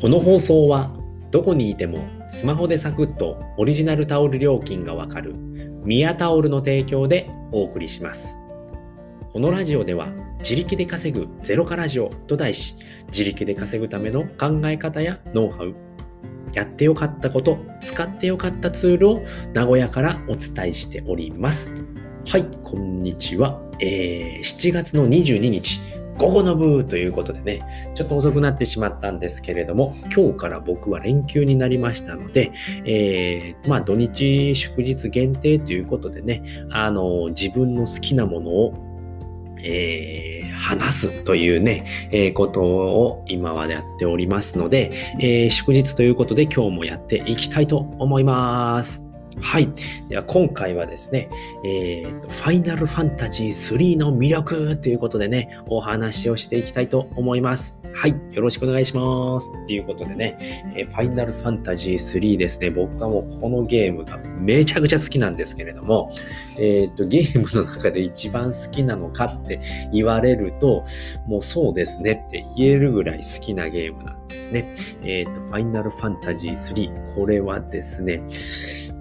[0.00, 0.92] この放送は
[1.32, 5.34] どこにいてもスマホでサクッとオリジナルタオル料金がわかる
[5.82, 8.38] ミヤタオルの提供でお送りします。
[9.32, 10.08] このラジオでは
[10.38, 12.76] 自力で稼ぐゼロからラジオと題し
[13.08, 15.74] 自力で稼ぐための考え方やノウハウ
[16.54, 21.72] やってよかったこと使ってよかったツールを名古屋からお伝えしております。
[22.28, 25.97] はいこんにちは、えー、7月の22日。
[26.18, 32.50] 午後の部ということでね、ちょっと遅くなってしまったんですけれども、今日から僕は連休になりましたので、
[32.84, 38.88] えー、まあ土日祝日限定ということでね、あの、自分の好きなものを
[39.60, 49.07] えー、話すというね、えー、ことを今はやっておりますので、えー、祝日ということで今日もやっていきたいと思います。
[49.40, 49.68] はい。
[50.08, 51.28] では今回はですね、
[51.64, 57.80] えーと、ファイナルファンタジー3の魅力ということでね、お話をしていきたいと思います。
[57.94, 58.14] はい。
[58.32, 59.52] よろしくお願いします。
[59.66, 60.36] ということでね、
[60.76, 66.10] えー、ファイナルファンタジー3ですね、僕はもうこのゲームがめちゃくちゃ好きなんですけれども、
[66.58, 69.60] えっ、と、ゲームの中で一番好きなのかって
[69.92, 70.84] 言われると、
[71.26, 74.72] もうそうですねって言えるぐらい好きなゲームなんですね。
[75.02, 77.14] えっ、と、ファイナルファンタジー3。
[77.14, 78.22] これはですね、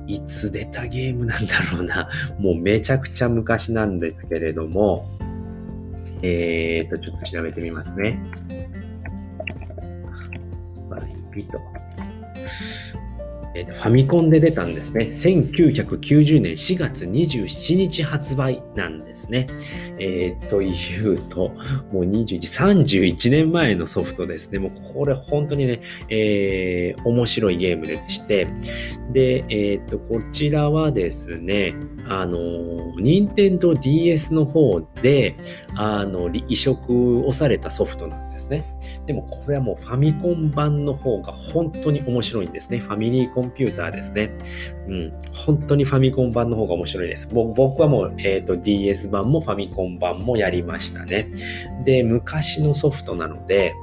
[0.08, 2.10] いつ出たゲームなんだろうな。
[2.40, 5.06] もうめちゃくちゃ昔なんですけれども、
[6.22, 8.20] えーと、ちょっと調べてみますね。
[10.64, 11.60] スパイピと。
[13.54, 15.06] えファミコンで出たんですね。
[15.06, 19.48] 1990年4月27日発売なんですね。
[20.00, 20.74] えー、とい
[21.06, 21.50] うと、
[21.92, 24.60] もう21、31年前のソフトですね。
[24.60, 28.48] もうこれ本当にね、えー、面白いゲームでして、
[29.12, 31.76] で、えっ、と、こちらはですね、
[32.08, 35.36] あの、任天堂 DS の方で、
[35.76, 38.64] あの、移植をされたソフトなんですですね。
[39.06, 42.78] でもこれはもうファミコン版の方が本当に面白いんですね。
[42.78, 44.32] ファミリーコンピューターですね。
[44.88, 45.14] うん。
[45.34, 47.28] 本当にファミコン版の方が面白いです。
[47.34, 51.28] 僕はもう、えっ、ー、と DS 版もファミコン版もやりましたね。
[51.84, 53.74] で、昔のソフトなので、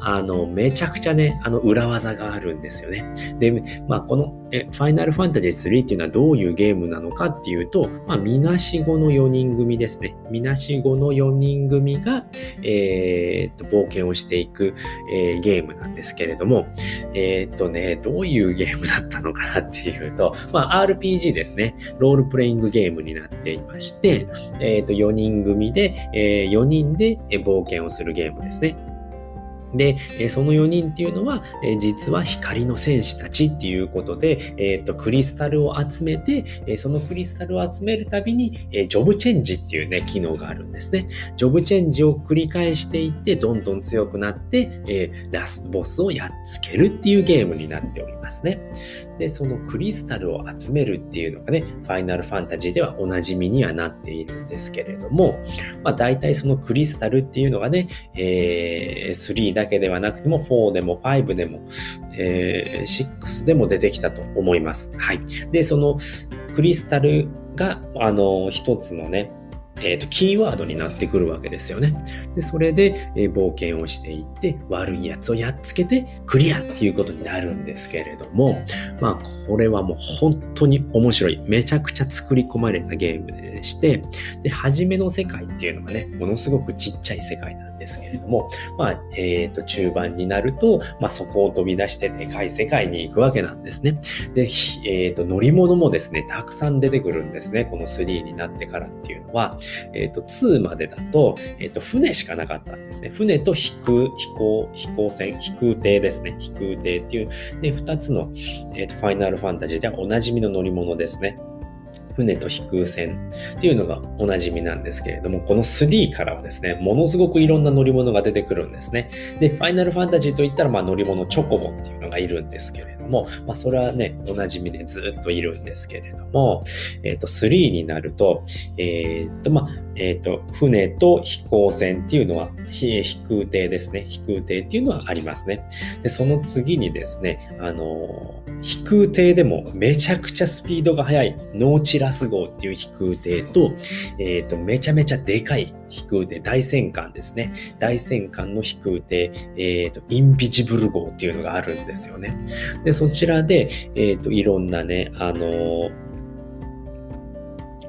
[0.00, 3.04] あの、めちゃくちゃね、あの、裏技があるんですよね。
[3.38, 10.14] で、まあ、この、え、ファイナルファンタジー3っていうのはどういうゲームなのかっていうと、まあ、みなしごの4人組ですね。
[10.30, 12.24] みなしごの4人組が、
[12.62, 14.74] えー、っと、冒険をしていく、
[15.12, 16.68] えー、ゲームなんですけれども、
[17.14, 21.74] えー、っとね、どういうゲームだったのかなっていうと、まあ、RPG ですね。
[21.98, 24.28] ロールプレイングゲームになっていまして、
[24.60, 28.93] えっと、4人組で、え、4人で冒険をするゲームですね。
[29.74, 41.08] で、えその4人っていうのは、え実は光の戦士たちっていうことで、えっ、と、クリスタルを集めて、えそのクリスタルを集めるたびに、えジョブチェンジっていうね、機能があるんですね。
[41.36, 48.60] ジョブチェンジを繰り返していって、どんどん強くなって、えラスボスをやっつけるっていうゲームになっておりますね。
[49.18, 55.38] で、そのクリスタルを集めるっていうのがね、ファイナルファンタジーではおなじみにはなっているんですけれども、
[55.82, 61.60] まあ大体そのクリスタルっていうのがね、えー、3だけではなくても4でも5でも、
[62.12, 64.92] えー、6でも出てきたと思います。
[64.96, 65.20] はい。
[65.50, 65.98] で、その
[66.54, 69.30] クリスタルが、あの、一つのね、
[69.80, 71.94] えっ、ー、と、キーワードになってくるわけですよね。
[72.34, 78.64] で、それで、えー、冒険をしていって、悪いやつをやっつけて、クリアっていうことになるんですけれども、
[79.00, 81.40] まあ、これはもう本当に面白い。
[81.48, 84.02] めちゃくちゃ作り込まれたゲームでして、
[84.42, 88.48] で、初めの世界っていうのがね、ものすごくちっちゃい世界なんですけれども、
[88.78, 93.98] まあ、えっ、ー、と、中盤になると、まあ、そこを飛び出してでかい世界に行くわけなんですね。
[94.34, 97.64] で、えっ、ー、と、乗り物もですね、たくさん出てくるんですね。
[97.64, 99.58] この3になってからっていうのは。
[99.92, 103.10] えっ、ー、と、2までだと、えっ、ー、と、船しかなかったんですね。
[103.10, 106.36] 船と飛空、飛行、飛行船、飛空艇ですね。
[106.38, 107.28] 飛空艇っていう、
[107.60, 108.30] で、二つの、
[108.74, 111.38] えっ、ー、と、ファイナルファンタジーではおなじみの乗り物ですね。
[112.16, 113.26] 船と飛空船
[113.56, 119.10] っていうのがおなじみなんですけれども、この3からはですね、ものすごくいろんな乗り物が出てくるんですね。
[119.40, 126.62] で、ファイナルファンタジーといったら、まあ乗り物チョコボっていうのがいるんですけれども、まあそれはね、おなじみでずっといるんですけれども、
[127.02, 128.42] えっ、ー、と、3になると、
[128.78, 134.04] えっ、ー、と、まあ、えっ、ー、と、船と飛行船っていうのは、飛空艇ですね。
[134.08, 135.64] 飛空艇っていうのはありますね。
[136.02, 143.72] で、その次にですね、あの、飛空艇でもめちゃくちゃスピードが速いノーチラス号っていう飛空艇と、
[144.18, 147.52] えっ、ー、と、めちゃめちゃでかい飛空艇、大戦艦ですね。
[147.78, 152.36] 大戦艦の飛空艇、えっ、ー、と、インビジブル号っていうのがあるんですよね。
[152.84, 155.90] で、そちらで、えっ、ー、と、いろんなね、あの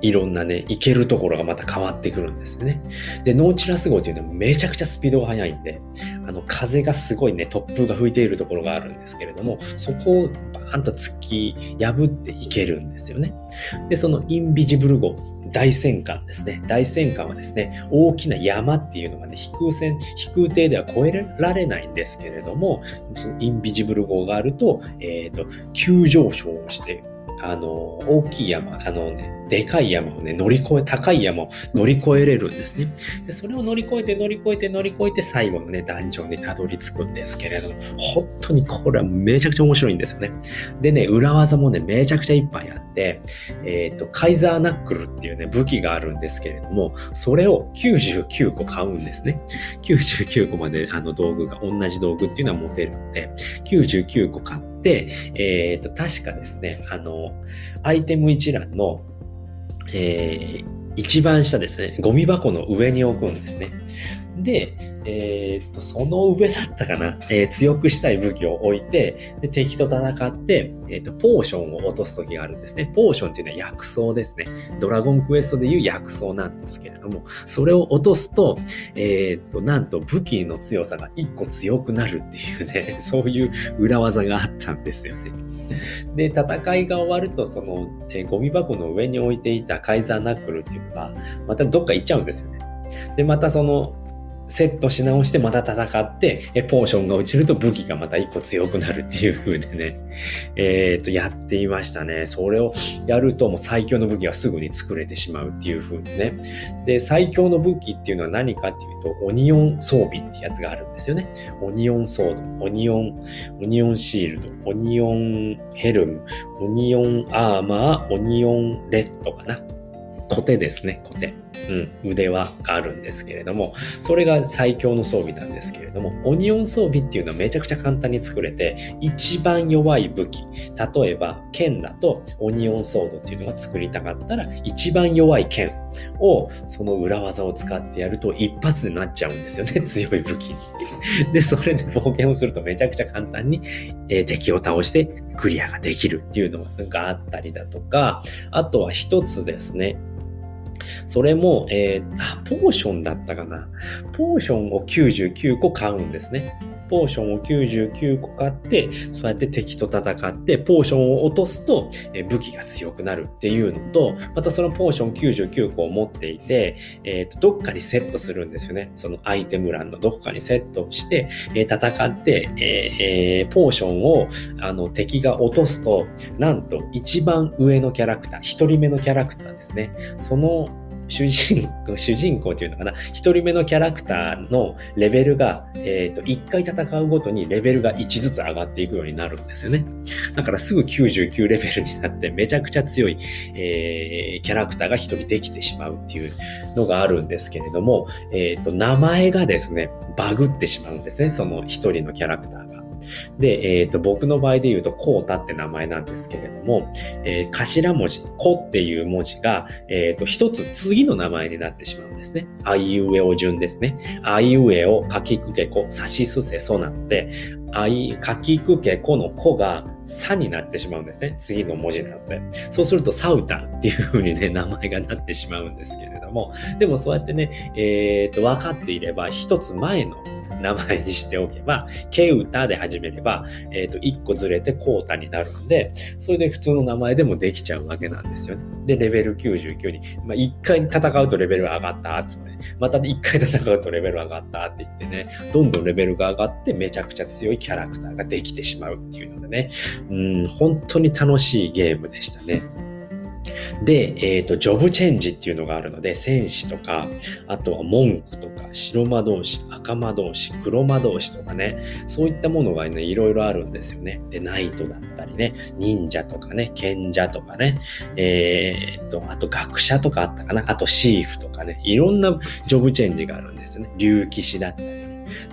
[0.06, 2.80] いろんなね、行けるところがまた変わってくるんですよね。
[3.24, 5.82] で、ノーチラス号っていうのはめちゃくちゃスピードが速いんで、
[6.28, 13.34] あの、風がすごいね、突風が吹いているところがあるんですけれども、そこをバーンと突き破っていけるんですよね。
[13.90, 15.16] で、そのインビジブル号、
[15.52, 16.62] 大戦艦ですね。
[16.68, 22.84] 大戦艦はですね、大きな山っていうのがね、飛空船、飛空艇では越えられないんですけれども、
[23.16, 27.04] そのインビジブル号があると、えっ、ー、と、急上昇をして
[27.52, 32.88] あの、大きい山、あのね、でかい山をね、乗り越え、高い山を乗り越えれるんですね。
[33.26, 40.32] で、それを乗り越えて乗り越えて乗り越えて最後のね、ダンジョンにたどり着くんですけれども、本当にこれはめちゃくちゃ面白いんですよね。
[40.82, 43.22] でね、裏技もね、めちゃくちゃいっぱいあって、
[43.64, 49.42] えっ、ー、と、カイザーナックルっていうね、武器があるんですけれども、それを99個買うんですね。
[49.84, 53.30] 99個まであの道具が、同じ道具っていうのは持てるんで、
[53.66, 57.32] 99個買って、えっ、ー、と、確かですね、あの、
[57.84, 59.02] アイテム一覧の、
[59.94, 60.66] えー、
[60.96, 63.70] 一番下ですね、ゴミ箱の上に置くんですね。
[64.38, 72.92] で、えー、っと、その上だったかな、えー、強くしたい武器を置いて、で敵と戦って、えー、っと、ポーションを落とす時があるんですね。
[72.94, 74.46] ポーションっていうのは薬草ですね。
[74.80, 78.58] ドラゴンクエストでいう薬草なんですけれども、それを落とすと、
[78.96, 85.32] えっと、なんと武器の強さが一個強くなるっていうね、 そういう裏技があったんですよね。
[86.16, 91.14] で、戦いが終わると、その、えゴミ箱の上に置いていたカイザーナックルっていうのが、
[91.48, 92.60] またどっか行っちゃうんですよね。
[93.16, 93.96] で、またその、
[94.56, 100.00] セットし直してまた戦って、えポーションが落ちると武器がまた一個強くなるっていう風でね、
[100.56, 102.26] えっ、と、やっていましたね。
[102.26, 102.72] それを
[103.06, 106.38] やるともう最強の武器はすぐに作れてしまうっていう風でね。
[106.86, 111.28] で、最強の武器っていうのは何かっていうと、オニオン装備ってやつがあるんですよね。
[111.62, 113.22] オニオンソード、オニオン、
[113.62, 116.22] オニオンシールド、オニオンヘルム、
[116.62, 119.60] オニオンアーマー、オニオンレッドかな。
[120.30, 121.34] コテですね、コテ。
[121.70, 130.44] うん、腕輪があるんですけれども、それが最強の装備なんですけれども、オニオン装備っていうのはめちゃくちゃ簡単に作れて、一番弱い武器、
[130.96, 135.72] 例えば剣だとオニオンソードっていうのが作りたかったら、一番弱い剣
[136.20, 140.56] をその裏技を使ってやると一発でなっちゃうんですよね、 強い武器に。
[141.34, 143.62] で、それで冒険をするとめちゃくちゃ簡単に、
[144.10, 145.06] えー、敵を倒して
[145.38, 148.22] クリアができるっていうのがあったりだとか、
[148.52, 149.98] あとは一つですね、
[151.08, 153.68] それも、えー、あ、ポーションだったかな。
[154.14, 156.54] ポーションを99個買うんですね。
[156.90, 168.92] ポーションを99個買って、そうやって敵と戦って、ポーションを落とすと、え武器が強くなるっていうのと、またそのポーション99個を持っていて、え、ー、と、どっかにセットするんですよね。
[168.96, 174.28] そのアイテム欄のどこかにセットして、えー、戦って、えー、ポーションを、
[174.62, 176.08] あの、敵が落とすと、
[176.38, 179.92] なんと一番上のキャラクター、一人目のキャラクターですね。
[180.18, 180.70] その
[181.08, 189.86] 主人公、主人公っていうのかな、一人目のキャラクターのレベルが、えっ、ー、と、一回戦うごとにレベルが1ずつ上がっていくようになるんですよね。
[190.36, 193.18] だからすぐ99レベルになってめちゃくちゃ強い、
[193.56, 196.32] えー、キャラクターが一人できてしまうっていう
[196.76, 201.32] のがあるんですけれども、えっ、ー、と、名前がですね、バグってしまうんですね。
[201.32, 202.85] その一人のキャラクターが。
[203.40, 206.92] で、え、ー、と、僕の場合で言うと、こうたって名前なんですけれども、
[207.24, 212.48] えー、頭文字、こっていう文字が、え、ー、と、一つ次の名前になってしまうんですね。
[212.64, 213.96] あいうえお順ですね。
[214.24, 217.30] あいうえお、かきくけこ、さしすせそなので、
[217.72, 221.36] あい、かきくけこのこが、さになってしまうんですね。
[221.40, 222.40] 次の文字なので。
[222.70, 230.18] そうすると、サウタっていう風にね、名前がなってしまうんですけれども、でもそうやってね、えっ、と、分かっていれば、一つ前の
[230.62, 238.64] 名前にしておけば、ケウタで始めれば、えっ、と、1個ずれてコータになるんで、それで普通の名前でもできちゃうわけなんですよね。
[238.86, 249.72] で、レベル99に、まあ、1回戦うとレベル上がったっつって、また1回戦うとレベル上がったって言ってね、どんどんレベルが上がってめちゃくちゃ強いキャラクターができてしまうっていうのでね、
[250.10, 252.64] うん、本当に楽しいゲームでしたね。
[253.84, 257.08] で、えっ、ー、と、ジョブチェンジっていうのがあるので、戦士とか、
[257.48, 264.22] あとは文句とか、白魔導士、赤魔導士、黒魔導士とかね、そういったものがね、いろいろあるんですよね。
[264.30, 267.80] で、ナイトだったりね、忍者とかね、賢者とかね、
[268.16, 273.92] えー、っと、あと学者とかあったかな、あとシーフとかね、いろんなジョブチェンジがあるんですよね。
[273.98, 274.95] 竜騎士だったり。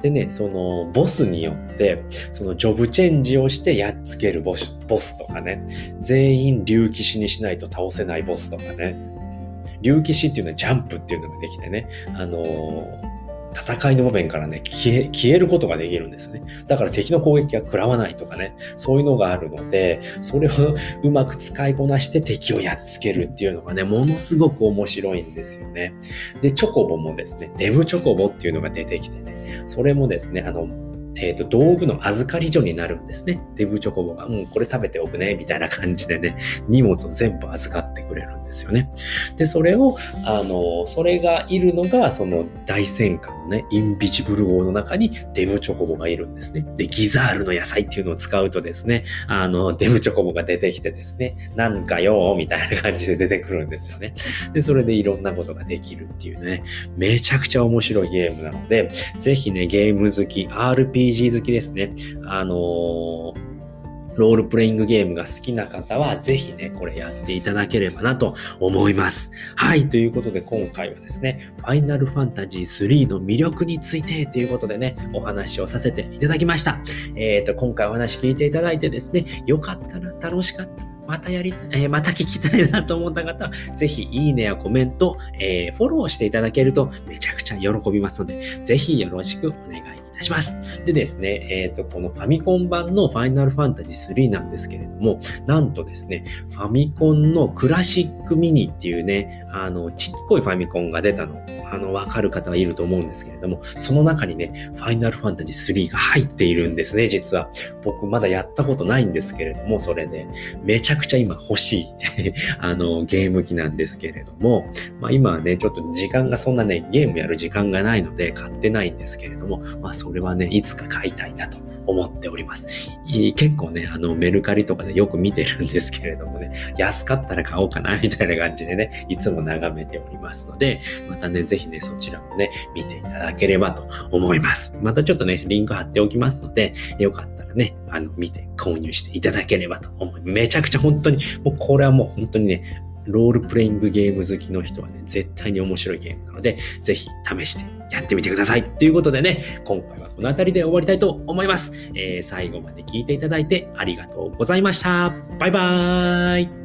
[0.03, 5.65] でね、そのボスによって、そのジョブチェンジをしてやっつけるボスボスとかね、
[5.99, 8.97] 全員竜騎士にしないと倒せないボスとかね、
[9.81, 13.12] 竜騎士っていうのはジャンプっていうのができてね、あのー
[13.55, 16.43] 戦いの場面からね、消え、消えることができるんですよね。
[16.67, 20.53] だから敵の攻撃は食らわないとかね、そういうのがあるので、それを
[21.03, 25.95] うまく使いこなして敵をやっつけるっていうのがね、ものすごく面白いんですよね。
[26.41, 30.69] で、チョコボもですね、デブチョコボっていうのが出てきてね、それもですね、あの、
[31.17, 33.41] えっ、と、道具の預かり所になるんですね。
[33.55, 36.37] デブチョコボが、うん、これ食べておくね、みたいな感じでね、
[36.69, 38.91] 荷物を全部預かってくれるんですよね。
[39.37, 46.67] で、それを、あの、それがいるのが、その大戦艦のね、インビジブル号の中にデブチョコボがいるんですね。
[46.77, 54.15] で、ギザールの野菜っていうのを使うとですね、あの、デブチョコボが出てきてですね、なんかよーみたいな感じで出てくるんですよね。
[54.53, 56.63] で、それでいろんなことができるっていうね、
[56.97, 61.95] めちゃくちゃ面白いゲームなので、ぜひね、ゲーム好き、RPG 好きですね、
[62.27, 63.42] あのー
[64.17, 69.31] ロールプレイングゲームが好きな方は、ぜひね、これやっていただければなと思います。
[69.57, 76.81] はい、ということで今回はですね、ファイナルファンタジー3の魅力についてということでね、お話をさせていただきました。
[77.17, 90.85] えっ、ー、と、今回お話聞いていただいてですね、よかったな、楽しかったまたやりたい、えー、また聞きたいなと思った方は、ぜひいいねやコメント、えー、フォローしていただけるとめちゃくちゃ喜びますので、ぜひよろしくお願いします。
[90.85, 107.51] でですね、えっ、ー、と、このファミコン版のファイナルファンタジー3なんですけれども、なんとですね、ファミコンのクラシックミニっていうね、あの、ちっこいファミコンが出たの、あの、わかる方はいると思うんですけれども、その中にね、ファイナルファンタジー3が入っているんですね、実は。
[107.83, 110.27] 僕まだやったことないんですけれども、それで、
[110.63, 111.87] めちゃくちゃ今欲しい
[112.61, 114.67] あの、ゲーム機なんですけれども、
[115.01, 122.67] まあ今はね、ちょっと時間がそんなね、ゲームやる時間がないので買ってないんですけれども、まあそれはね、いつか買いたいなと思っております。
[123.35, 134.75] 結構ね、あの、メルカリとかでよく見てるんですけれどもね、安かったら買おうかな、みたいな感じでね、いつも眺めておりますので、またね、ぜひね、そちらもね、見ていただければと思います。
[134.81, 140.33] またちょっとね、リンク貼っておきますので、よかったらね、あの、見て購入していただければと思います。
[140.33, 148.65] めちゃくちゃ本当に、もうこれはもう本当にね、ロールプレイングゲーム好きの人はね、絶対に面白いゲームなので、ぜひ試してやってみてください。
[148.79, 151.73] ということでね、今回はこの辺りで終わりたいと思います。
[151.95, 155.15] えー、最後まで聞いていただいてありがとうございました。
[155.39, 156.62] バイバーイ